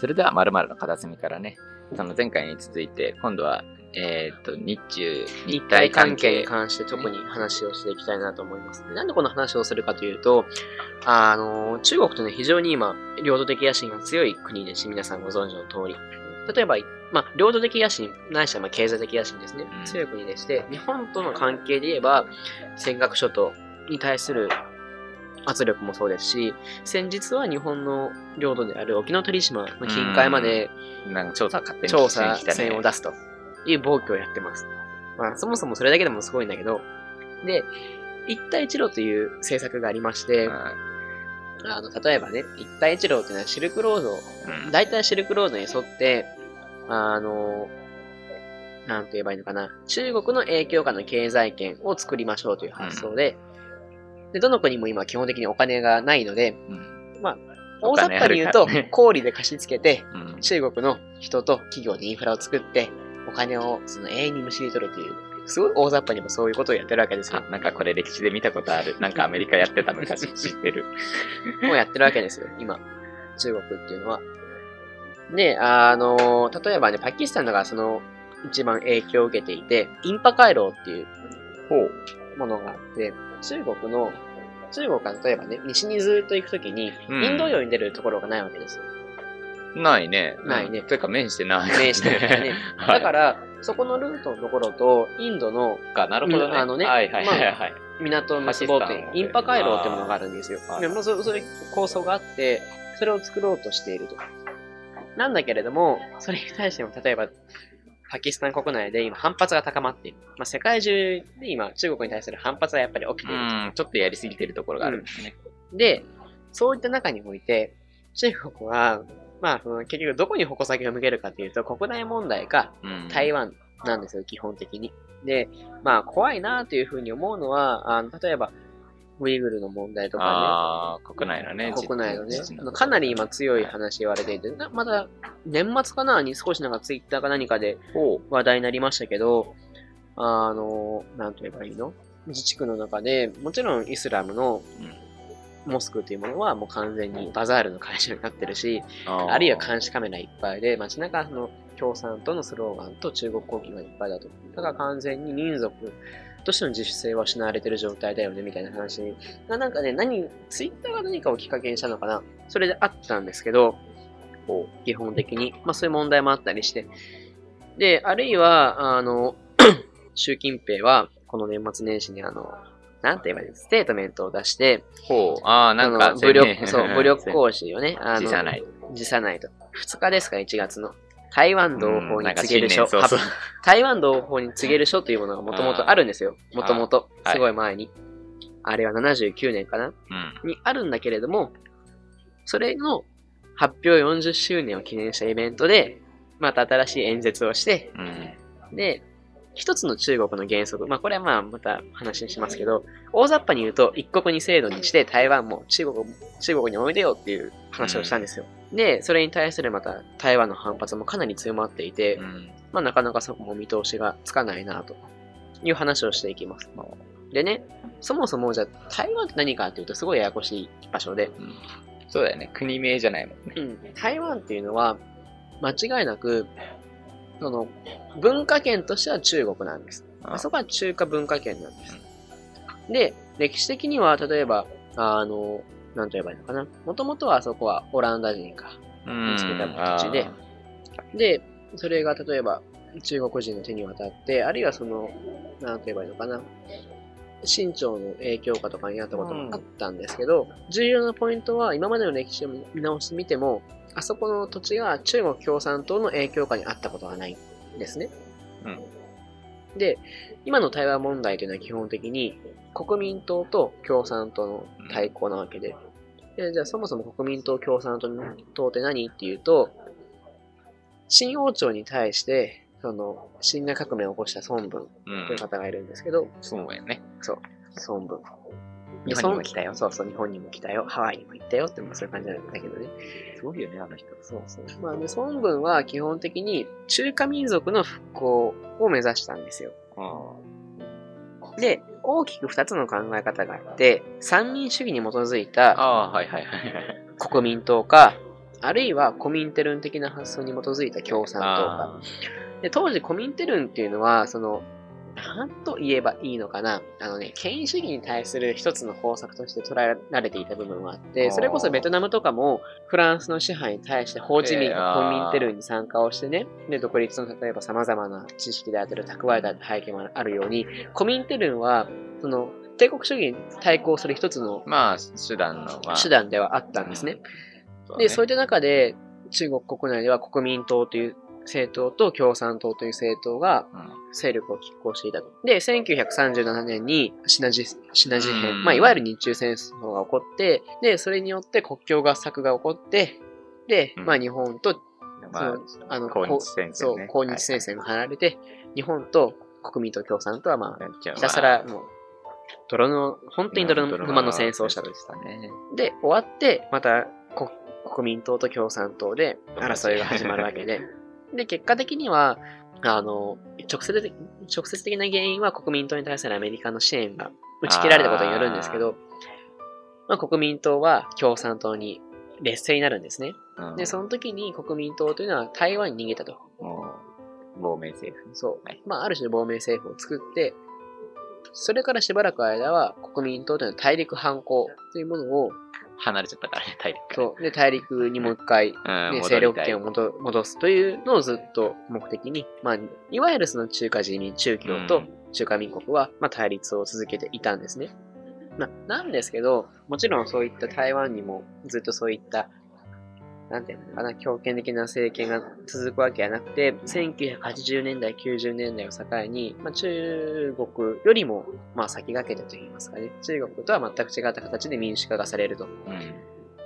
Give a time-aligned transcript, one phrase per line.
[0.00, 1.58] それでは、〇〇の片隅からね、
[1.94, 8.82] その前回に続いて、今度は、えっ、と、日中、日体関係に関して特に話をしていきたいなと思います。
[8.94, 10.46] なんでこの話をするかというと、
[11.04, 15.96] あの、中国とね、非常に今、領土的野心が強い国ですし、皆さんご存知の通り。
[16.54, 16.76] 例えば、
[17.12, 19.66] まあ、領土的野心、ないしはまあ経済的野心ですね。
[19.84, 22.24] 強い国でして、日本との関係で言えば、
[22.76, 23.52] 尖閣諸島
[23.90, 24.48] に対する
[25.46, 26.54] 圧力もそうですし、
[26.84, 30.70] 先日は日本の領土である沖ノ鳥島の近海まで、
[31.06, 33.12] なんか調査勝手に調査船を出すと
[33.66, 34.66] いう暴挙をやってます。
[35.18, 36.80] まあ、そもそもそれだけでもすごいんだけど、
[37.44, 37.64] で、
[38.26, 40.48] 一帯一路という政策がありまして、
[41.64, 46.26] あの、例えばね、一帯一路っていうのはシルクロード、うん、大体シルクロードに沿って、
[46.88, 47.68] あの、
[48.86, 53.49] なんて言えばいいのかな、中国の影響下の経済圏を作りましょうという発想で、うん、
[54.32, 57.38] で、どの国も今基本的にお金がないので、うん、まあ、
[57.82, 60.04] 大雑把に言うと、 氷で貸し付けて、
[60.40, 62.90] 中国の人と企業でインフラを作って、
[63.28, 65.14] お金をその永遠にむしり取るという、
[65.46, 67.40] すごい大雑把にもそういうことをやってるわけですよ。
[67.50, 68.96] なんかこれ歴史で見たことある。
[69.00, 70.84] なんかアメリカやってた昔 知ってる。
[71.62, 72.78] もうやってるわけですよ、今。
[73.38, 74.20] 中国っていうのは。
[75.34, 78.02] で、あの、例えばね、パキスタンがその、
[78.46, 81.06] 一番影響を受けていて、インパ回廊っていう
[82.38, 83.12] ものがあって、
[83.42, 84.12] 中国の、
[84.72, 88.84] 中国が例えばね、西にずっと行くときに、インド洋に出るところがないわけですよ。
[89.76, 90.36] ないね。
[90.44, 90.82] ないね。
[90.82, 91.78] というか、面してない。
[91.78, 92.54] 面してないね。
[92.86, 96.56] だから、そこのルートのところと、インドの、か、なるほどね。
[96.56, 97.74] あのね、はいはいはいはい。
[98.00, 100.58] 港の結ぼう点、インパ回廊ってものがあるんですよ。
[100.80, 102.62] でもそそういう構想があって、
[102.98, 104.16] それを作ろうとしていると。
[105.16, 107.28] なんだけれども、それに対しても、例えば、
[108.10, 110.18] パキスタン国内で今反発が高まっている。
[110.36, 113.40] まあ、世界中で今中国に対する反発がやっぱり起きている。
[113.40, 115.34] うん、ちょっとやりすぎてるところがあるんですね。
[115.72, 116.04] うん、で、
[116.52, 117.74] そういった中において、
[118.14, 119.02] 中国は、
[119.40, 122.72] まあ、その結局どこに矛先を向けるかというと、国内問題か
[123.08, 124.92] 台湾なんですよ、基本的に。
[125.24, 125.48] で、
[125.84, 128.50] まあ、怖いなというふうに思うのは、あの例えば、
[129.20, 130.30] ウイグルの問題とかね。
[130.30, 131.72] ああ、国内のね。
[131.76, 132.38] 国内のね。
[132.72, 135.08] かなり今強い話言われていて、まだ
[135.46, 136.22] 年末かな？
[136.22, 137.78] に少しなんかツイッターか何かで
[138.30, 139.54] 話題になりましたけど、
[140.16, 141.92] あの、なんと言えばいいの？
[142.26, 144.62] 自治区の中で、もちろんイスラムの
[145.66, 154.28] モスクというものはもう完全にバザールの会社になってるし、あるいは監視カメラいっぱいで、街中の共産党のスローガンと中国国旗がいっぱいだと。
[154.54, 155.92] だから完全に民族
[156.42, 159.02] としての自主性は失われてる状態だよね、みたいな話
[159.48, 163.76] が、なんかね、何、ツイッターが何かをきっかけにしたのかなそれであったんですけど、
[164.84, 165.54] 基本的に。
[165.64, 166.86] まあそういう問題もあったりして。
[167.78, 169.36] で、あるいは、あの、
[170.14, 172.52] 習近平は、この年末年始にあの、
[173.02, 178.64] なんて言えばいいステートメントを出して、ほう、ああ、なんか、武力、そう、武力行使をね、 あの、辞さない。
[178.92, 179.48] 辞さないと。
[179.82, 180.94] 2日ですか、1月の。
[181.30, 182.86] 台湾同胞に告げる書。
[182.86, 183.18] そうそう
[183.64, 186.36] 台湾同胞に告げる書というものがもともとあるんですよ。
[186.54, 187.08] もともと。
[187.26, 187.90] すごい前に。
[188.62, 191.52] あれは79年かな、うん、にあるんだけれども、
[192.44, 193.04] それの
[193.54, 196.00] 発表40周年を記念したイベントで、
[196.38, 197.92] また新しい演説をして、
[198.70, 199.02] うん、で、
[199.54, 206.06] 一つの中国の原則、まあこれはまあまた話にしますけど、大雑把に言うと一国二制度にして台湾も中国
[206.40, 208.46] 中国においでよっていう話をしたんですよ。
[208.70, 214.96] うん、で、それに対するまた台湾の反発もかなり強まっていて、うん、まあなかなかそこも見通しがつかないなと
[215.64, 216.70] いう話をしていきます。
[217.32, 217.64] でね、
[218.00, 221.54] そもそもじゃあ台湾って何かっていうとすごいややこしい場所で、うん、
[222.08, 222.50] そうだよね。
[222.54, 223.54] 国名じゃないもんね。
[223.56, 223.94] うん。
[223.94, 224.96] 台湾っていうのは
[225.60, 226.46] 間違いなく
[227.40, 227.66] その、
[228.20, 230.04] 文化圏としては中国なんです。
[230.22, 231.98] あそこは中華文化圏なんです。
[232.90, 235.62] で、歴史的には、例えば、あの、
[235.94, 236.66] なんと言えばいいのかな。
[236.84, 238.70] もともとはあそこはオランダ人が
[239.06, 239.66] 見つけた
[239.98, 240.30] 土地で、
[241.14, 241.42] で、
[241.76, 242.62] それが例えば
[243.02, 245.10] 中国人の手に渡って、あるいはその、
[245.60, 246.40] なんと言えばいいのかな。
[247.44, 253.62] 清朝の影響下とかになったこともあったんですけど、うん、重要なポイントは今までの歴史を見直してみても、
[253.94, 257.36] あそこの土地が中国共産党の影響下にあったことはない
[257.76, 258.08] んですね。
[258.64, 259.78] うん。
[259.78, 259.98] で、
[260.44, 262.38] 今の台湾問題というのは基本的に
[262.74, 265.74] 国民党と共産党の対抗なわけで、
[266.36, 267.98] でじゃあそもそも国民党共産
[268.54, 269.70] 党って何っていうと、
[271.08, 274.88] 新王朝に対して、その、新な革命を起こした孫文
[275.26, 277.02] という方がいるんですけど、孫やね。
[277.20, 277.38] そう、
[277.88, 278.20] 孫文。
[279.06, 279.74] 日本にも来たよ。
[279.74, 280.84] そうそう、日本にも来たよ。
[280.88, 282.88] ハワイにも行ったよって、まあそういう感じなんだけどね。
[283.36, 284.08] すごいよね、あの人。
[284.20, 284.64] そうそう。
[284.82, 289.72] まあね、孫文は基本的に中華民族の復興を目指したんですよ。
[291.58, 297.00] で、大きく二つの考え方があって、三民主義に基づいた、あはいはいはい。
[297.18, 298.14] 国民党か、
[298.60, 301.98] あるいはコミンテルン的な発想に基づいた共産党か。
[301.98, 302.00] あ
[302.62, 304.62] で、当時コミンテルンっていうのは、その、
[305.16, 306.82] なんと言えばいいのかな。
[307.00, 321.88] あのね、権威主義に対する一つの方策として捉えられていた部分があって、それこそベトナムとかも、フランスの支配に対してホーチミンえーがコミンテルンに参加をしてね、で、独立の例えば様々な知識であったり、蓄えた背景もあるように、コミンテルンは、
[322.20, 324.96] その、帝国主義に対抗する一つのまあ、
[325.28, 327.18] 手段の、まあ、手段ではあったんですね。
[327.98, 328.94] で、そういった中で、
[329.30, 335.30] 中国国内では国民党という政党と共産党という政党がうん勢力を拮抗していたと。
[335.44, 343.20] で、1937年にシナジシナ事うん変、まあ、いわゆる日中戦争が起こって、で、それによって国境合作が起こって、
[343.68, 344.80] で、うんまあ、日本と、
[345.32, 347.06] まあその、あの、抗こう日戦線ね。
[347.06, 348.36] 抗日戦線が離れて、
[348.74, 350.90] 日本と国民と共産とは、まあ、はい。
[351.00, 351.82] ひたすらもう、
[352.68, 354.96] 泥の、本当に泥沼の戦争をしたとで。
[354.96, 355.50] したね。
[355.76, 357.06] で、終わって、また
[357.36, 357.48] 国
[357.94, 360.80] 国民党と共産党で争いが始まるわけで、
[361.34, 362.38] で、結果的には、
[362.82, 363.38] あの、
[363.70, 364.12] 直接的、
[364.54, 367.30] 直接的な原因は国民党に対するアメリカの支援が
[367.62, 368.94] 打ち切られたことによるんですけど、
[370.08, 372.00] まあ、国民党は共産党に
[372.42, 373.34] 劣勢になるんですね。
[373.56, 376.38] うんで、その時に国民党というのは台湾に逃げたと。
[377.60, 378.34] 亡命政府。
[378.34, 378.64] そう。
[378.64, 380.54] はいまあ、ある種亡命政府を作って、
[381.52, 385.52] それからしばらく間は国民党というのは大陸反抗というものを、
[386.00, 387.14] 離れちゃったからね、 大陸。
[387.14, 387.42] そう。
[387.42, 392.78] で、大陸にもう一回、うん、ね、戻りたい勢力圏を戻戻すというのをずっと目的に、まあ、
[393.10, 395.02] いわゆるその中華人民、中共と
[395.32, 397.94] 中華民国は、まあ、対立を続けていたんですね。
[398.58, 402.48] まあ、なんですけど、もちろんそういった台湾にもずっとそういった、
[403.50, 415.64] なんていうのかな、強権的な政権が続くわけはなくて、1980年代、90年代を境に、まあ、中国よりも、まあ、先駆けてと言いますかね、中国とは全く違った形で民主化がされると。
[415.64, 416.14] うん。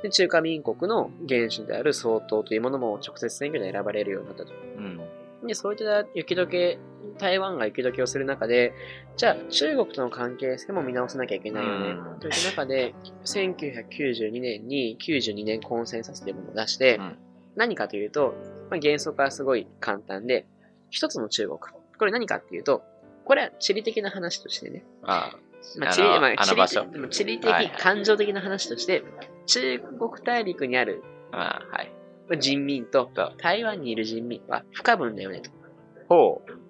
[0.02, 4.52] で中華民国の元首である総統というものも直接選挙で選ばれるようになったと。
[4.52, 5.00] うん。
[5.46, 6.78] で、そういった雪解け、
[7.18, 8.72] 台湾が雪解けをする中で、
[9.16, 11.86] じゃあ中国との関係性も見直さなきゃいけないよね。
[11.90, 12.94] うんといった中で、
[13.24, 17.18] 1992年に92年コンセンサスというものを出して、うん
[17.56, 18.34] 何かというと、
[18.70, 20.46] まあ、原則はすごい簡単で、
[20.90, 21.58] 一つの中国。
[21.60, 22.82] これ何かっていうと、
[23.24, 25.36] これは地理的な話としてね、あ
[25.78, 29.02] まあ、地理まあ地理的地理的、はいはい感情的な話として、
[29.46, 31.02] 中国大陸にある
[31.32, 31.92] あ、まあ、はい。
[32.38, 35.50] 人民と台湾にいる人民は不可分だよねと。
[36.08, 36.63] ほう。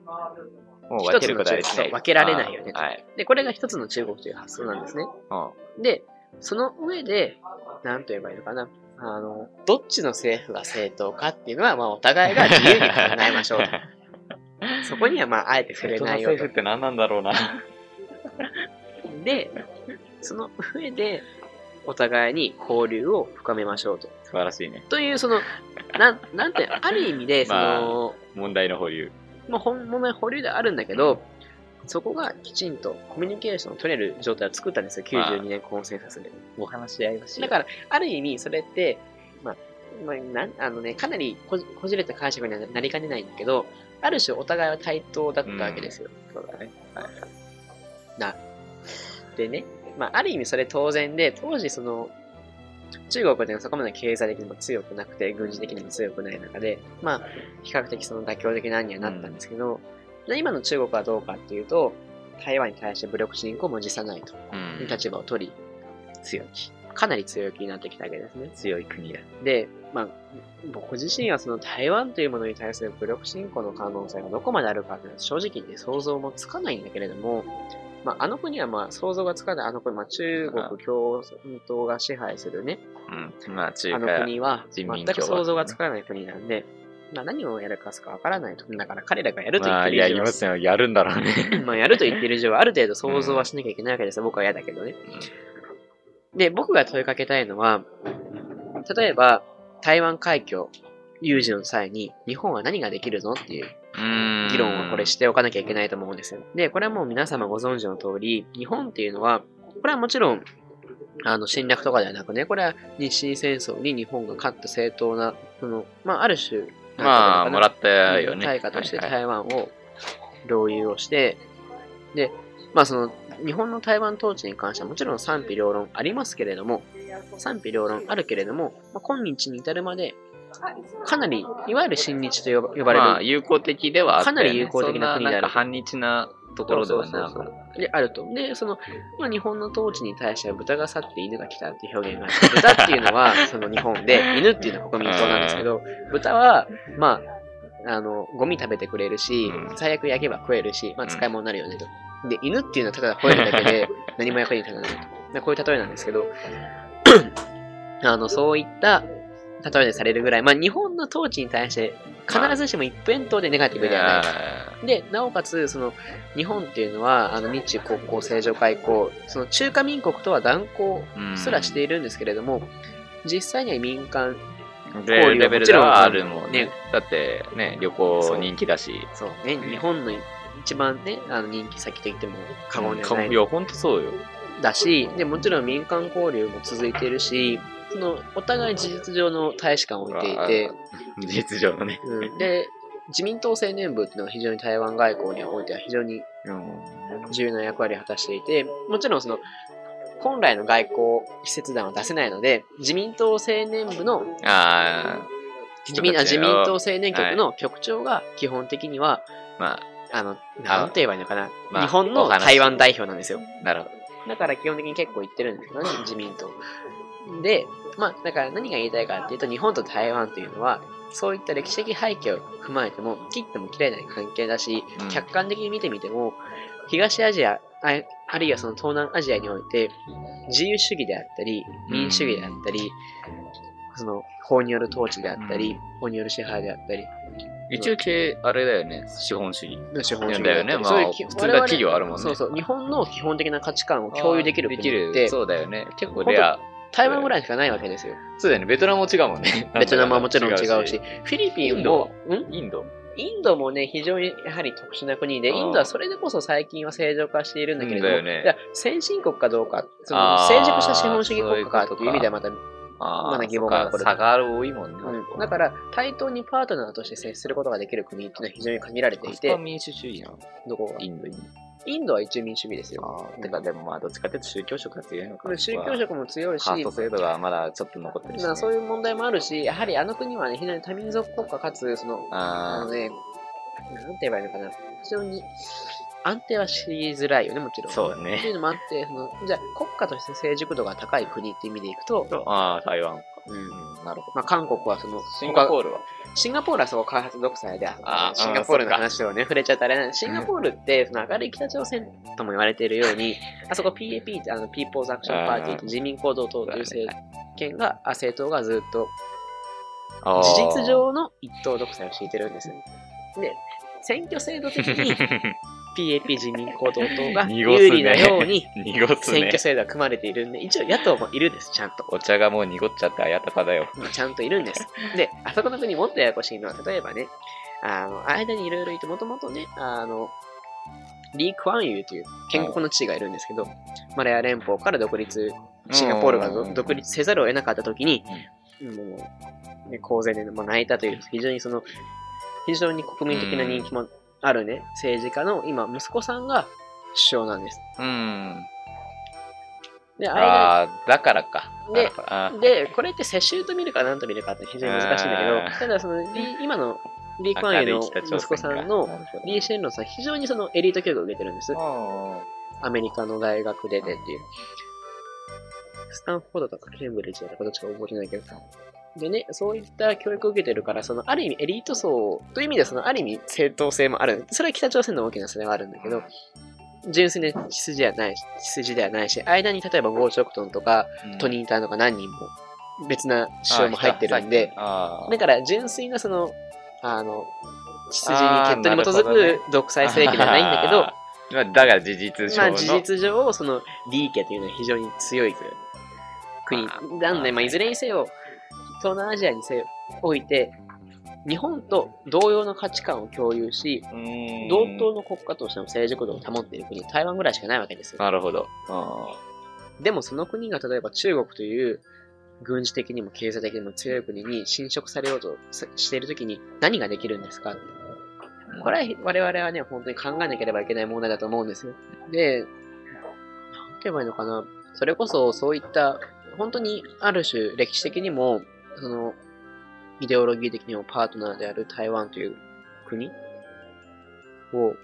[0.89, 1.89] もう分けることはできない。
[1.89, 3.05] 一つの中国と分けられないよねあはい。
[3.17, 5.05] で、これが一つの中国という発想なんですね。
[5.31, 5.37] う
[5.81, 6.05] んで、
[6.41, 7.39] その上で、
[7.83, 8.69] なんと言えばいいのかな。
[8.99, 13.71] あの、どっちの政府が正当かっていうのは、まあ、お互いが自由に考えましょうと。
[14.89, 16.51] そこには、まあ、あえて触れないよと政府。
[16.53, 17.33] って何なんだろうな。
[19.25, 19.51] で、
[20.21, 21.23] その上で、
[21.87, 24.09] お互いに交流を深めましょうと。
[24.23, 24.83] 素晴らしいね。
[24.89, 25.41] という、その、
[25.99, 29.11] なん、なんて、ある意味で、 その、問題の保留。
[29.49, 31.21] まあ、本物は保留ではあるんだけど、
[31.87, 36.31] そこがきちんとコミュニケーションを取れる状態を作ったんですよ、92年コンセンサスで。
[36.59, 38.99] お話し合いましだから、ある意味、それって、
[39.43, 39.57] まあ、
[40.05, 43.67] まあ、なんあのね、かなりこじこじれた解釈にはなりかねないんだけど、
[44.01, 46.11] ある種お互いは対等だったわけですよ。
[46.33, 46.71] そうだね。
[46.95, 47.05] はい
[48.19, 48.35] な。
[49.37, 49.65] でね、
[49.99, 52.11] まあ、ある意味それ当然で、当時その、
[53.09, 57.23] 中国ではそこまで経済的にも強くなくて、軍事的にも強くない中で、まあ、
[57.63, 59.81] 比較的その妥協的な案にはなったんですけど、
[60.27, 61.93] で今の中国はどうかっていうと、
[62.45, 65.53] 台湾に対して武力侵攻も辞さないとうんいう立場を取り、
[66.23, 66.73] 強気。
[66.95, 68.51] かなり強気になってきたわけですね。
[68.55, 69.21] 強い国だ。
[69.43, 70.09] で、まあ、
[70.73, 77.45] 僕自身はその台湾というものに対する武力侵攻の可能性がどこまであるかっていうのは正直言って想像もつかないんだけれども、
[78.05, 82.79] まあ、あの国はまあ想像がつかない、あの国、まあ、中国共産党が支配するね、
[83.49, 83.55] うん。
[83.55, 84.21] まあ、中あの華。
[84.21, 86.65] 国は全く想像がつかない国なんで、
[87.15, 88.67] まあ、何をやるかすかわからないと。
[88.67, 90.57] だから彼らがやると言まあ、ってる以上はやりますよ。
[90.57, 91.63] やるんだろうね。
[91.65, 94.25] まあ、やると言ってる以上は、ある程度想像はしなきゃいけないわけですよ。
[94.25, 94.95] 僕は嫌だけどね。
[96.35, 97.85] で、僕が問いかけたいのは、
[98.97, 99.43] 例えば、
[99.81, 100.69] 台湾海峡
[101.21, 103.71] 有事の際に、日本は何ができるのっていううん。
[104.51, 106.41] 議論をこれしておかなきゃいけないと思うんですよ。
[106.55, 109.43] で、これはもう皆様ご存知の通り、日本っていうのは、
[109.81, 110.45] これはもちろん、
[111.25, 116.63] あの、侵略とかではなくね、これは日清戦争に日本が勝った正当な、その、まあ、ある種、
[116.99, 118.45] まあ、もらっったよね。
[118.45, 119.71] 対価として台湾を
[120.49, 121.37] 領有をして、
[122.15, 122.31] で、
[122.73, 123.13] まあその、
[123.45, 126.83] 日本の台湾統治に関してはもちろん賛否両論ありますけれども、
[127.39, 130.15] 賛否両論あるけれども、まあ、今日に至るまで、
[131.05, 134.43] かなり、いわゆる親日と呼ばれる、まあ、友好的ではあったよね。
[134.43, 135.49] かなり友好的な国である。
[135.49, 138.27] 反日なところではなかで、あると。
[138.33, 138.79] で、その、
[139.19, 147.21] まあ、日本の統治に対しては豚が去って犬が来たって表現があって、豚っていうのは その日本で、犬っていうのは国民党なんですけど、豚は、ま
[147.87, 149.77] あ、あの、ゴミ食べてくれるしう、ん。
[149.77, 151.87] 最悪焼けば食えるし、まあ、使い物になるよねと。
[152.29, 154.91] で、犬っていうのはただ吠えるだけで 何も役に立たない。
[154.91, 154.97] と。
[155.35, 156.27] でこういう例えなんですけど、
[158.03, 159.03] あの、そういった
[159.73, 161.97] 例えでされるぐらい、まあ、日本の統治に対して
[162.29, 164.23] 必ずしも一辺倒でネガティブではない。
[164.83, 165.93] あで、なおかつ、その、
[166.37, 172.63] 日本っていうのは、あの、日中国交正常化以降、その中華民国とは断交ーすらしているんですけれども、
[173.25, 174.37] 実際には民間、
[175.07, 176.71] で交流レベルではあるもんねね。
[176.93, 179.07] だってね、旅行人気だし。
[179.15, 180.13] そうね、日本の
[180.61, 182.35] 一番ね、あの人気先と言っても
[182.69, 184.13] 過言ではないいや、ほんとそうよ。
[184.63, 187.59] だし、で、もちろん民間交流も続いているし、
[187.95, 190.71] その、お互い事実上の大使館を置いていて、
[191.21, 192.01] 事実上のね。
[192.05, 192.67] うん、で、
[193.09, 199.39] 自民党青年部っていうのが非常に台湾外交においては非常にうん重要な役割を果たしていて、もちろんその、
[200.19, 205.35] 本来の外交使節団は出せないので、自民党青年部の、ああ。
[205.87, 209.23] 自民あ自民党青年局はいの局長が基本的には、
[209.59, 213.41] まあの、なんて言えばいいのかな、まあ日本の台湾代表なんですよ。
[213.61, 213.91] あ、なるほ
[214.29, 216.51] だから基本的に結構言ってるんですけどね、自民党。
[217.43, 226.35] で、まあ、だから何が言いたいかっていうと、日本と台湾というのは、そういった歴史的背景を踏まえても、切っても切れない関係だし、うん客観的に見てみても、
[226.89, 229.91] 東アジア、ああるいはその東南アジアにおいて、
[230.49, 232.91] 自由主義であったり、民主主義であったり、
[233.97, 237.09] その、法による統治であったり、法による支配であったり、ど。
[237.71, 239.05] 一応系、あれだよね。
[239.09, 239.79] 資本主義。
[240.03, 245.87] 資本主義だよねまあ普通な企業あるもんねそうそう、日本の基本的な価値観を共有できる国って、そうだよね。
[245.97, 246.59] 結構レア。
[246.95, 248.15] 台湾ぐらいしかないわけですよ。
[248.39, 248.67] そうだよね。
[248.67, 249.71] ベトナムも違うもんね。
[249.75, 252.55] ベトナムはもちろん違うし、フィリピンも、ん？
[252.55, 252.85] インド。
[253.17, 258.43] インドもね、非常にやはり特殊な国で、インドはそれでこそ最近は正常化しているんだけれども、ね。
[258.43, 262.49] いや先進国かどうか、その成熟した資本主義国家かっていう意味ではまた、
[263.01, 264.05] あまだ疑問が残る。
[264.05, 264.99] 差が多いもんね。
[265.33, 265.39] うん。
[265.39, 269.57] だから対等にパートナーとして接することができる国っていうのは非常に限られていて。
[269.59, 270.95] 民主主義なのどこが？
[270.99, 271.37] インドに。
[271.87, 273.03] インドは一応民主主義ですよ。
[273.05, 275.57] ああ、てかでもまあどっちかっていうと宗教色が強いのか。
[275.57, 278.47] 宗教色も強いし、カースト制度がまだちょっと残ってるし、ね。
[278.47, 284.71] まあ、そういう問題もあるし、やはりあの国はね、非常に多民族国家かつ、その、ああのね、なんて言えばいいのかな。
[285.03, 285.43] 非常に
[286.23, 287.95] 安定はしづらいよね、もちろあ、ん。
[287.95, 288.37] そうだってね。
[288.39, 293.23] いうのもあって、そのじゃあ国家として成熟度が高い国って意味でいくと、ああ、台湾。
[293.47, 293.57] うん。
[293.57, 294.33] うん、なるほど。
[294.37, 296.01] まあ、韓国はその、シンガポールは？
[296.35, 303.37] シンガポールはそこ開発独裁で、あーシンガポールの話をね、触れちゃったらシンガポールって、その明るい北朝鮮とも言われているように、
[303.71, 305.65] あそこ PAP って、あの、ピーポーズアクションパー。
[305.65, 307.17] ティーって自民行動党という政
[307.57, 309.07] 権が、あ政党がずっと
[310.25, 312.75] 事実上の一党独裁を敷いてるんですよ。
[313.41, 313.53] で、
[314.03, 315.15] 選挙制度的に
[315.97, 318.67] PAP 自民行動党が 有利なように
[319.23, 319.59] 選挙。
[319.59, 322.05] 制度は組まれているんで、一応野党もいるんです、ちゃんと。
[322.09, 323.89] お茶がもう濁っちゃってあやたかだよ。
[324.13, 324.87] ちゃんといるんです。
[325.17, 327.29] で、あそこの国もっとややこしいのは、例えばね、
[327.83, 330.31] あの、間にいろいろいて、もともとね、あの、
[331.35, 333.67] リー・クワンユーという建国の地位がいるんですけど、
[334.17, 335.53] マラヤ連邦から独立、
[335.91, 338.25] シンガポールが独立せざるを得なかった時に、
[338.81, 339.27] も
[339.87, 341.83] う、ね、公然で、まあ、泣いたという、非常にその、
[342.67, 344.09] 非常に国民的な人気も
[344.45, 346.67] あるね、政治家の今、息子さんが
[347.15, 347.81] 首相なんです。
[347.99, 348.67] うん。
[350.19, 351.71] で、間ああ、だからか。
[351.95, 352.13] で
[352.61, 357.01] で、これって世襲と見るか何と見るかって非常に難しいんだけあど、ーただその、リ今の
[357.41, 359.09] リー・クワンユーの息子さんの
[359.47, 361.75] リー・シェンロンさん、非常にそのエリート教育を受けてるんです。
[362.83, 364.41] アメリカの大学出てっていう。
[366.13, 368.45] スタンフォードとかケンブリッジだとかどっちか覚えてないけど。
[369.17, 374.45] でね、そういった教育を受けてるから、その、ある意味エリート層という意味では、その、ある意味正当性もある。
[374.51, 376.23] それは北朝鮮の大きな差ではあるんだけど、
[377.09, 381.07] 純粋な血筋ではないし、血筋ではないし、間に例えばゴーチョクトンとか、
[381.39, 382.49] トニーターとか何人も
[383.09, 386.53] 別な首相も入ってるんで、あだから純粋なその、
[387.03, 387.45] あの、
[388.11, 391.07] 血筋に血統に基づく独裁政権ではないんだけど、
[391.53, 392.71] まあ、だから事実上の。
[392.71, 395.55] まあ事実上、その、リー家というのは非常に強い
[396.67, 397.01] 国あ。
[397.21, 398.29] なんで、まあいずれにせよ、
[399.05, 399.61] 東南アジアに
[400.23, 400.73] おいて、
[401.47, 404.03] 日本と同様の価値観を共有し、
[404.71, 408.19] 同等の国家としての成熟度を保っている国、台湾ぐらいしかないわけですよ。
[408.19, 408.67] なるほど。
[408.89, 409.27] あ
[410.01, 412.01] でもその国が例えば中国という
[412.63, 415.59] 軍事的にも経済的にも強い国に侵食されようと
[415.97, 417.71] しているときに何ができるんですか？
[417.71, 421.93] ーこれは我々はね、本当に考えなければいけない問題だと思うんですよ。
[422.33, 422.73] で、なんて
[424.05, 424.65] 言えばいいのかな？
[424.95, 426.19] それこそそういった、
[426.59, 428.63] 本当にある種歴史的にも、
[428.97, 429.35] その、
[430.21, 432.57] イデオロギー的にもパートナーである台湾という
[433.07, 433.31] 国
[434.73, 434.95] を、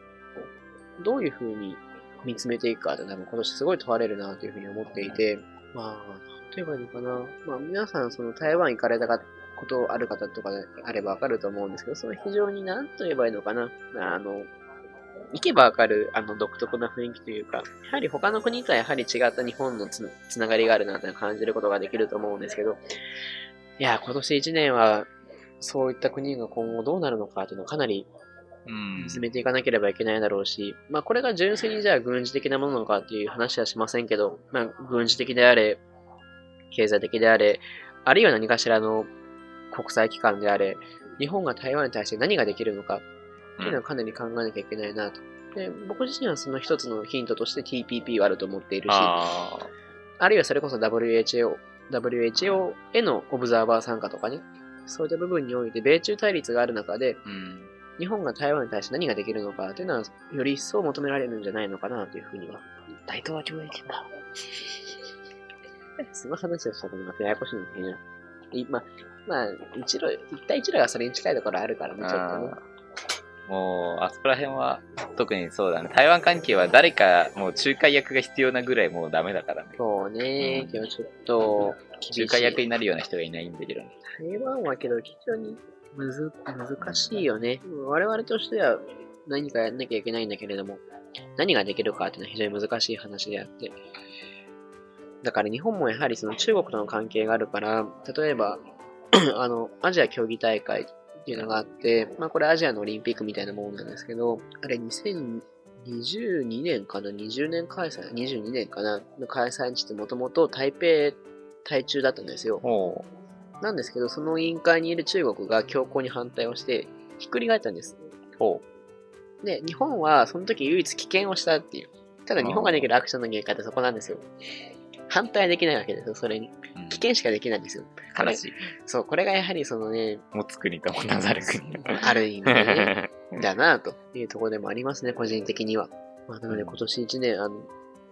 [1.02, 1.76] どういうふうに
[2.24, 5.38] 見つめていくかって多分今年すごい問われるなというふうに思っていて、
[5.74, 6.18] まあ、なん
[6.50, 7.26] て言えばいいのかな。
[7.46, 13.70] まあ皆さんその台湾行かれたことある方とかであればわかると思うんですけど、その非常に何と言えばいいのかな。
[13.98, 14.44] あの、
[15.32, 22.76] 行けばわかる、あの、独特な雰囲気というか、やはり他の国とはやはり違った日本のつつながりがあるなって感じることができると思うんですけど、
[23.80, 25.06] いや、今年1年は、
[25.58, 28.06] そういった国が今後どうなるのかっていうのをかなり
[28.66, 29.08] うん。
[29.08, 35.78] 進めていかなければいけないだろうし、まあこれが純粋にじゃあ軍事的なものなのかっていう話はしませんけど、まあ軍事的であれ、
[36.70, 37.58] 経済的であれ、
[38.04, 39.06] あるいは何かしらの
[39.72, 40.76] 国際機関であれ、
[41.18, 45.20] 日本が台湾に対して何ができるのかっていうのはかなり考えなきゃいけないなと。
[45.54, 49.58] で僕自身はその一つのヒントとして TPP はあると思っているし、あ
[50.18, 51.56] あるいはそれこそ WHO、
[51.90, 54.40] WHO へのオブザーバー参加とかね、
[54.86, 57.60] そういった部分において米中対立がある中で、ーうん。
[57.98, 62.60] 日本が台湾に対して何ができるのかっていうのは、より一層求められるんじゃないのかなというふうには。
[63.06, 64.06] 大東亜共栄圏だ。
[66.12, 68.82] その話をしたとまたややこしいんだけど、あ、
[69.26, 72.54] まあ、一路、一対一路がそれに近いところあるからね、ちょっとね。
[73.48, 74.80] もう、あそこら辺は、
[75.16, 75.90] 特にそうだね。
[75.94, 79.70] 台湾関係は誰か、もう仲介役が必要なぐらいもうダメだからね。
[79.76, 83.98] そうねう、んけどちょっと、厳しい仲介役になるような人がいないんだけどね。
[84.18, 85.56] 台湾はけど非常に
[85.96, 87.60] むず難しいよね。
[87.86, 88.78] 我々としては
[89.26, 90.78] 何かやんなきゃいけないんだけれども、
[91.36, 93.72] 何ができるかっていうのは非常に難しい話であって。
[95.22, 97.86] だから日本もやはりその中国との関係があるから、
[98.16, 98.58] 例えば、
[99.36, 104.78] あの、アジア競技大会っていうのがあって、まあこれアジアのオリンピックみたいなものなんですけど、あれ
[105.90, 109.00] 2022年かな ?20 年開催 ?22 年かな？
[109.18, 111.16] の開催地ってもともと台北、
[111.64, 112.60] 台中だったんですよ。
[112.62, 113.04] ほ
[113.62, 116.86] なんですけど、その委員会にいる中国が強硬に反対をして、
[117.18, 117.98] ひっくり返ったんです。
[119.44, 121.88] で、日本はその時唯一棄権をしたっていう。
[122.26, 124.18] ただ日本ができるアクションの限界ってそこなんですよ。
[125.10, 126.48] 反対できないわけですよ、それに。
[126.48, 126.50] う。
[126.82, 127.84] うん棄権しかできないんですよ。
[128.18, 128.52] 悲しい。
[128.86, 131.62] そう、これがやはりそのね、持つ国ともなざる国。
[132.02, 135.88] ある意味ね、 だなというところでもありますね、個人的には。
[136.28, 137.62] まあ、なので今年1年、あの、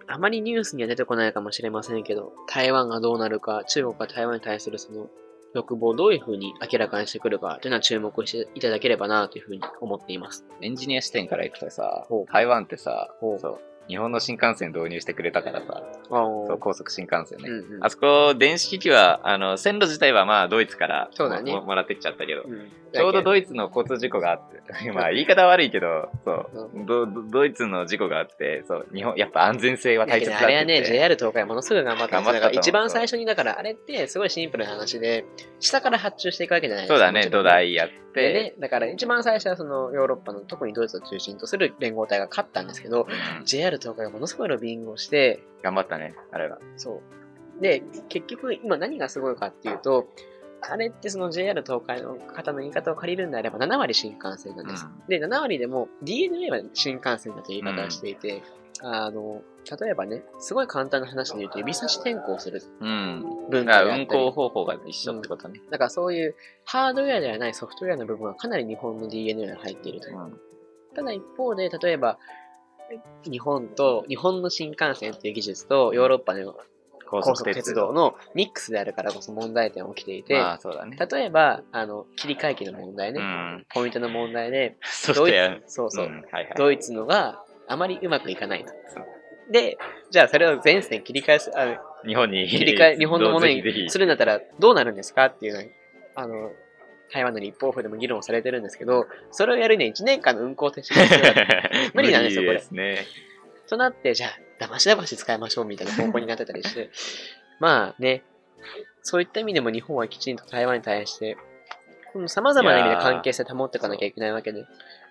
[0.06, 5.10] あまりニュースには出てこないかもしれませんけど、台湾がどうなるか、中国が台湾に対するその
[5.54, 10.46] 欲望をどういうふうに明らかにしてくるかというのは注目していただければなというふうに思っています。
[10.60, 17.48] エンジニア視点からいくとさ台湾ってさ、そう、日本の新幹線導入してくれたからさ、あそう、高速新幹線ね。
[17.48, 17.84] うんうん。
[17.84, 21.52] あそこ、電子機器は、あの、線路自体はまあ、ドイツからそうだね。
[21.52, 22.70] ももらってきちゃったけど、うん。
[22.92, 26.82] ちょうどドイツの交通事故があって、まあ、言い方悪いけど、そう。
[26.82, 35.24] う、ドイツの事故があって、そう、日本、やっぱ安全性は大切だってあれはね、JR 東海ものすごい頑張ったんです一番最初に、だからあれってすごいシンプルな話で、
[35.60, 36.86] 下から発注していくわけじゃない。
[36.86, 36.94] ですか。
[36.94, 43.06] そうだね、土台やっでねて、、だから一番最初はそのヨーロッパの特にドイツを中心とする連合体が勝ったんですけど、
[43.38, 43.44] うん。
[43.44, 46.58] JR 東海がものすごいロビーングをして、頑張ったね、あれは。
[46.76, 47.02] そ
[47.58, 47.60] う。
[47.60, 50.08] で、結局今何がすごいかっていうと、
[50.60, 54.86] あれってその JR 東海の方の言い方を借りるんであれば7割新幹線なんです。
[54.86, 58.42] うんで、7割でも DNA は新幹線だという言い方をしていて、
[58.80, 59.42] あの、
[59.80, 63.24] 例えばね、すごい簡単な話で言うと指差し転向するうん。
[63.50, 65.60] 文化であったり運行方法が一緒ってことね。
[65.70, 70.10] だからそういうハードウェアではないソフトウェアの部分はかなり日本の DNA が入っていると。
[70.10, 70.40] うん
[70.94, 72.18] ただ一方で、例えば、
[73.24, 76.54] 日本と、日本の新幹線っていう技術とヨーロッパの
[77.08, 80.96] 高高速鉄道のミックスであるからこそ問題点が起きていて、まあ、そうだね。
[80.96, 83.66] 例えば、あの、切り替え機の問題ね、うん。
[83.72, 85.60] ポイントの問題で、ソフトウェア。
[85.66, 86.54] そうそう、んはいはい。
[86.56, 88.72] ドイツのがあまりうまくいかないと。
[89.50, 89.78] で、
[90.10, 92.46] じゃあそれを全線切り替えす、あの日本に。
[92.48, 95.70] 切り替え、日本のものにするんだったらどうなるんですかっていうのに、
[96.14, 96.50] あの、
[97.12, 101.34] 台湾の立法府でも議論されてるんですけど、それをやるには1年間の運行停止が必要だ。
[101.34, 101.40] と
[101.94, 102.62] 無理なんですよこれ。
[102.70, 103.06] ね。
[103.68, 106.90] となって、じゃあ、騙し騙し使いましょうみたいな方向になってたりして、
[107.60, 108.22] まあね、
[109.02, 111.36] そういった意味でも日本はきちんと台湾に対して、
[112.26, 114.60] 様々な意味で関係性保っていかなきゃいけないわけで。
[114.60, 114.64] い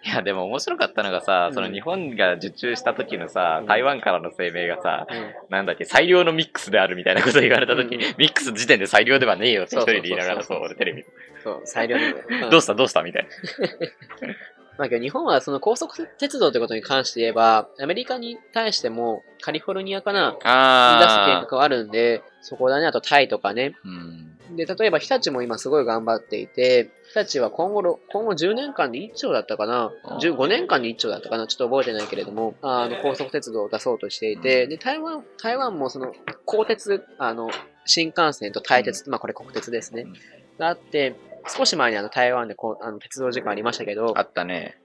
[0.09, 11.05] や、でも面白かったのがさ、うんその日本が受注した時のさう、ん台湾からの声明がさ、うんなんだっけ、最良のミックスであるみたいなこと言われた時、うんうんミックス時点で最良ではねえよって一人で言いながら、そそうう、俺テレビ。
[11.43, 12.03] そう、裁量の。
[12.05, 13.29] うんどうしたどうしたみたいな。
[14.77, 23.73] まあけど日本はその高速鉄道ってことに関して言えば、アメリカに対してもカリフォルニアかな、出す計あ画はあるんで、そこだね、あとタイとかね。
[23.85, 23.89] ー。
[23.89, 24.36] うん。
[24.55, 29.91] で、例えば日立も今すごい頑張っていて、日立は今後ろ、今後10年間で1兆だったかな？
[30.03, 31.47] あー ?15 年間で1兆だったかな？
[31.47, 36.13] ちょっと覚えてないけれども、あの、高速鉄道を出そうとしていて、で、台湾、台湾もその、
[36.45, 37.49] 高鉄、あの、
[37.85, 40.13] 新幹線と台鉄、まあこれ国鉄ですねうん。
[40.57, 41.15] があって、
[41.47, 44.77] 少し前にあの台湾でこうあの鉄道事故ありましたけど、あったね。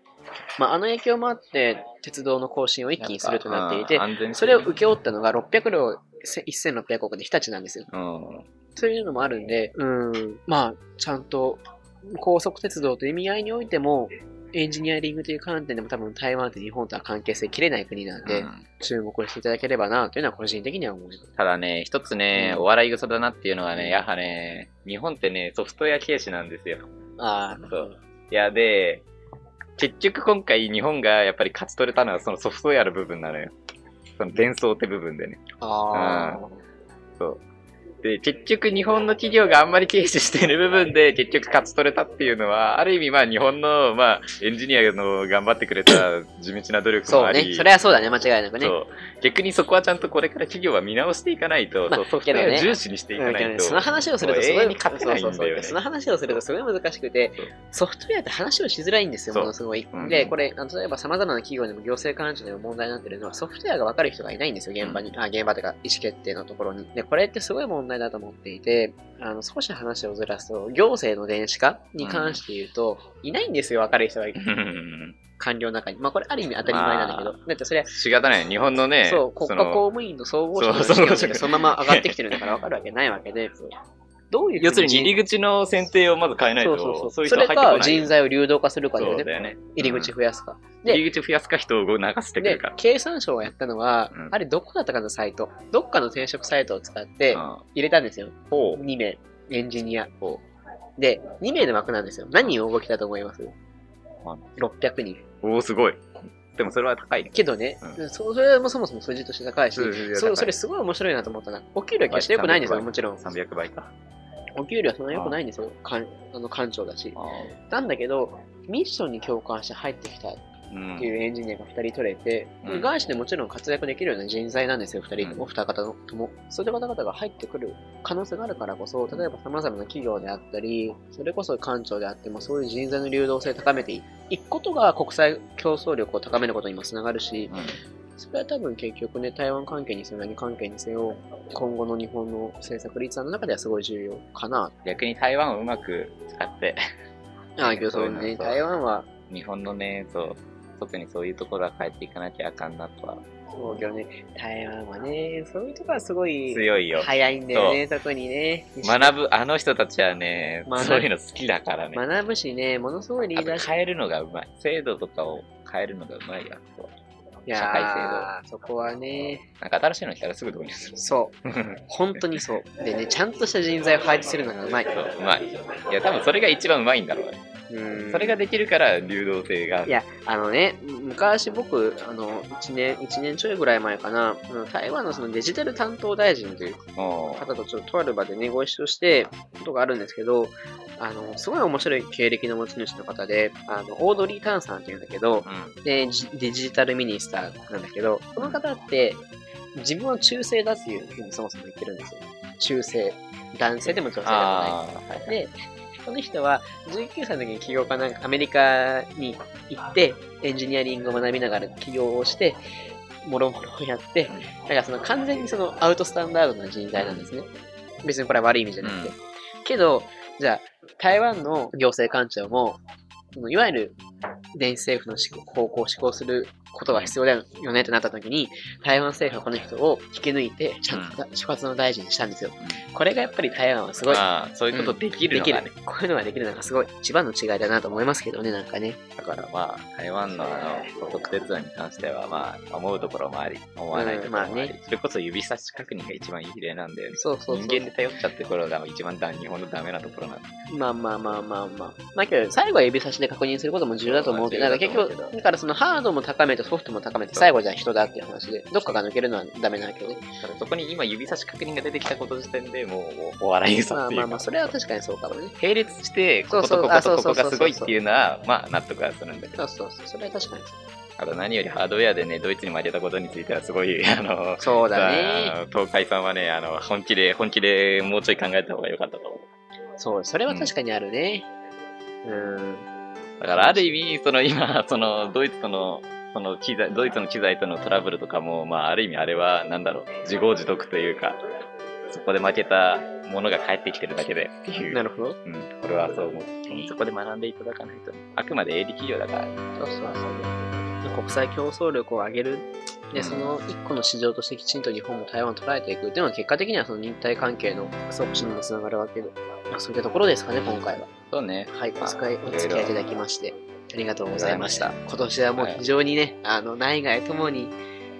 [0.58, 4.00] まあ、あの影響もあって、鉄道の更新を一気にするとなっていて
[4.32, 7.86] それを請け負ったのが600両1600億で日立なんですよ。
[8.72, 8.80] うん。
[8.80, 11.58] そういうのもあるんで、うん、まあ、ちゃんと
[12.20, 14.08] 高速鉄道という意味合いにおいても、
[14.54, 21.32] エンジニアリングという観点でも多分台湾って日本とは関係性切れない国なんで、うん注目していただければなというのは個人的には思います。
[21.36, 26.78] ただね、一つね、うんお笑い草だなっていうのはね、やはね、日本ってね、ソフトウェア軽視なんですよ。
[27.18, 27.96] ああ、そう。
[28.32, 29.04] いや、で、
[29.76, 33.52] 結局今回日本がやっぱり勝ち取れたのはそのソフトウェアの部分なのよ。
[34.18, 35.38] その伝送って部分でね。
[35.60, 36.40] ああ、
[37.16, 37.40] そう。
[38.02, 45.92] で、結局日本の企業があんまり軽視してる部分で結局勝ち取れたっていうのは、ある意味まあ日本のまあエンジニアの頑張ってくれた
[46.40, 47.54] 地道な努力もあり、そうね。
[47.54, 48.66] それはそうだね、間違いなくね。
[48.66, 48.86] そう
[49.22, 53.64] 逆にそこはちゃんとこれから企業は見直していかないと、まあソフトウェア重視にしていかうんないと。
[53.64, 55.62] その話をするとすごいいんだよね。
[55.62, 57.32] その話をするとすごい難しくて
[57.70, 59.86] ソフトウェアって話をしづらいんですよ、ものすごい。
[59.92, 60.08] うん。
[60.08, 65.12] で、これ、あの例えば様々な企業でも行政関係でも問題になってるのは、ソフトウェアが分かる人がいないんですよ、現場に。
[65.16, 66.86] あ、現場というか、意思決定のところに。
[66.94, 74.26] で、これってすごい問題だと思っていて、あの、少し話をずらすと、行政の電子化に関して言うと、いないんですよ、分かる人が。
[74.26, 75.98] うん官僚の中に。
[75.98, 77.32] まあ、これある意味当たり前なんだけど。
[77.32, 78.44] だってそれは、仕方ない。
[78.44, 83.50] 日本のね、そう、国家の公務員の総合職のがそのまま上がってきてるんだから分かるわけないわけで、
[84.30, 87.28] どういう要するに入り口の選定をまず変えないと、そうそうそう。
[87.28, 87.46] それ。
[87.46, 89.24] か人材を流動化するかだよね。
[89.24, 89.56] ね。
[89.76, 90.56] 入り口増やすか。
[90.84, 95.50] で入り口増やすか人を流してくでるか。、経産省がやったのは、うんあれどこだったかのサイト。
[95.70, 98.28] どっかの転職サイトを使ってうん入れたんですよ。
[98.48, 99.18] ほ2名。
[99.50, 100.40] エンジニアほ。
[100.98, 102.26] で、2名の枠なんですよ。
[102.30, 103.46] 何人応募来たと思います？
[104.26, 105.16] あ ?600 人。
[105.42, 105.48] う。
[105.48, 105.94] おおすごい。
[106.56, 107.30] でもそれは高いね。
[107.32, 109.80] けどね、うそそれもそもそも数字として高いし、
[110.14, 111.62] そうそれすごい面白いなと思ったな。
[111.74, 113.16] お給料は決して良くないんですよ、はいもちろん。
[113.16, 113.90] 300倍か。
[114.56, 115.72] お給料はそんな良くないんですよ。
[115.82, 117.12] 官あの官庁だし。
[117.16, 117.20] あ
[117.70, 120.28] なんだけど、ミッションに共感して入ってきた
[120.72, 122.80] っていうエンジニアが2人取れて、うん。
[122.80, 126.30] 外資でもちろん活躍できるような人材なんですよ、2人とも、うん2方とも。
[126.48, 133.92] そういう方々が入ってくる可能性があるからこそ、例えば様々な企業であったり、それこそ官庁であっても、そういう人材の流動性を高めて
[134.30, 137.60] いくことが国際競争力を高めることにもつながるし、うん。
[138.16, 141.14] それは多分結局ね、台湾関係にせよ何関係にせよ、
[141.52, 144.70] 今後の日本の政策立案の中ではすごい重要かな。
[144.86, 146.76] 逆に台湾をうまく使って、
[147.58, 150.36] ああ、そうね、台湾は、日本のね、そう、
[150.86, 153.16] 特にそういうところは変えていかなきゃあかんなとは。
[153.54, 157.02] そうけどね、台湾はね、そういうところはすごい強いよ。
[157.04, 158.66] 早いんだよね、特にね。
[158.82, 161.94] 学ぶ、あの人たちはねそういうの好きだからね。
[161.94, 163.66] 学ぶしね、ものすごいリあーダーシップ。
[163.66, 164.48] と変えるのがうまい。
[164.58, 167.01] 制度とかを変えるのがうまいやついや
[167.46, 170.96] 社会ーそこはね、なんか新しいの来たらすぐ導入する。
[170.96, 171.48] そう、
[171.88, 172.84] 本当にそう。
[172.84, 174.84] でね、ちゃんとした人材を配置するのがうまい。
[174.84, 175.46] そう、うまい。
[175.90, 177.52] いや、多分それが一番うまいんだろうね。
[177.72, 179.86] うんそれができるから流動性が。
[179.86, 184.36] いや、あのね、昔僕、あの、1年、一年ちょいぐらい前かな、
[184.72, 189.26] 台湾のそのデジタル担当大臣というも方とちょっととある場でね、ご一緒して、
[189.58, 190.48] ことがあるんですけど、
[190.98, 195.44] あの、すごい面白い経歴の持ち主の方で、あの、オードリー・タンさんっていうんだけどう、、
[195.76, 195.84] うん。
[195.84, 199.14] で、ジデジタルミニスターなんだけど、この方って、
[199.76, 202.20] 自分は中性だっていうふうにそもそも言ってるんですよ。
[202.58, 203.12] 中性。
[203.58, 204.86] 男性でも女性でもな
[205.26, 205.30] い。
[205.30, 205.48] で、
[206.04, 209.36] この人は19歳の時に起業家なんかアメリカに
[209.70, 212.54] 行って、エンジニアリングを学びながら起業をして、
[213.26, 214.24] もろもろをやって、
[214.62, 217.42] だからその完全にそのアウトスタンダードな人材なんですね。
[218.04, 219.08] 別にこれは悪い意味じゃなくて。
[219.08, 219.32] うん
[219.64, 220.02] けど、
[220.40, 220.60] じゃあ、
[220.98, 222.78] 台湾の行政官庁も、
[223.48, 223.94] いわゆる
[224.58, 225.16] 電子政府の
[225.46, 228.48] 方向を施行することが必要だよねってなった時に、
[228.84, 232.50] 台湾政府はこの人を引き抜いて、ちゃんと所轄の大臣にしたんですよ。
[232.94, 235.82] これがやっぱり台湾はすごいまあ、そういうことできるできるのがね。。
[235.84, 238.96] こういうのができるのがすごい一番の違いだなと思いますけどね、なんかね。
[239.16, 247.16] だからまあ、台湾のあの、高速鉄道に関してはまあ、思うところもあり、思わないところもあり、うんまあねそれこそ指差し確認が一番いい例なんだよね。
[247.16, 247.66] そうそうそう。
[247.66, 250.48] 人間で頼っちゃってところが一番だ日本のダメなところなんだ。
[250.76, 251.92] まあまあまあまあまあ。
[252.14, 260.16] まあけど、最後は指差しで確認することも重要だと思うけど、まあなんか結局、だからそのハードも高めてソフトも高めて、最後じゃあ人だっていう話で、どっかが抜けるのはダメなわけで。
[260.58, 265.48] そこに今指差し確認が出てきたこと時点でもうお笑いさっていうか、まあまあまあ、それは確かにそうかもね。
[265.62, 269.66] 並列して、こことこことここがすごいっていうのは、まあ納得はするんだけど。
[269.68, 271.02] そうそうそう、それは確かにそう。
[271.18, 275.66] あと何よりハードウェアでね、ドイツに負けたことについてはすごい、 あの、そうだね。
[275.70, 279.40] 東海さんはね、あの、本気で、本気でもうちょい考えた方が良かったと思う。
[279.96, 281.44] そう、それは確かにあるね。
[282.26, 282.76] うん。
[283.40, 291.34] だからある意味、その今、そのドイツとの、その機材、ドイツの機材とのトラブルとかも、まあある意味あれは、なんだろう、自業自得というか、
[292.10, 292.98] そこで負けた
[293.30, 294.94] ものが返ってきてるだけでっていう。
[294.94, 295.36] なるほど。
[295.44, 296.42] うん、これはそう思う。
[296.88, 298.12] そこで学んでいただかないと。
[298.36, 299.44] あくまで営利企業だから。
[299.78, 300.62] そうそうそう。
[301.16, 302.58] 国際競争力を上げる。
[303.12, 309.30] で、その一個の市場としてきちんと日本も台湾を捉えていくっていうのは結果的にはその日体関係の促進にもつながるわけで、
[309.70, 311.06] まあ、そういったところですかね、今回は。
[311.30, 311.68] そうね。
[311.78, 313.52] はい、お使い、お付き合いいただきまして、
[313.92, 314.92] ありがとうございました。
[315.08, 317.68] 今年はもう非常にね、あの、内外ともに、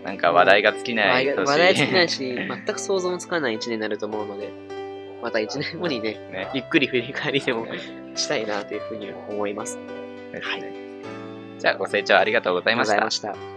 [0.05, 4.51] なんか話題が尽きない話題尽きないし、 全く想像もつかない一年になると思うので、
[5.23, 7.67] また一年後にね、ねゆっくり振り返りでも
[8.15, 9.79] したいなというふうに思います。
[10.33, 10.65] はい。
[11.59, 13.37] じゃあ、ご清聴ありがとうございましたありがとうございま。
[13.39, 13.52] した。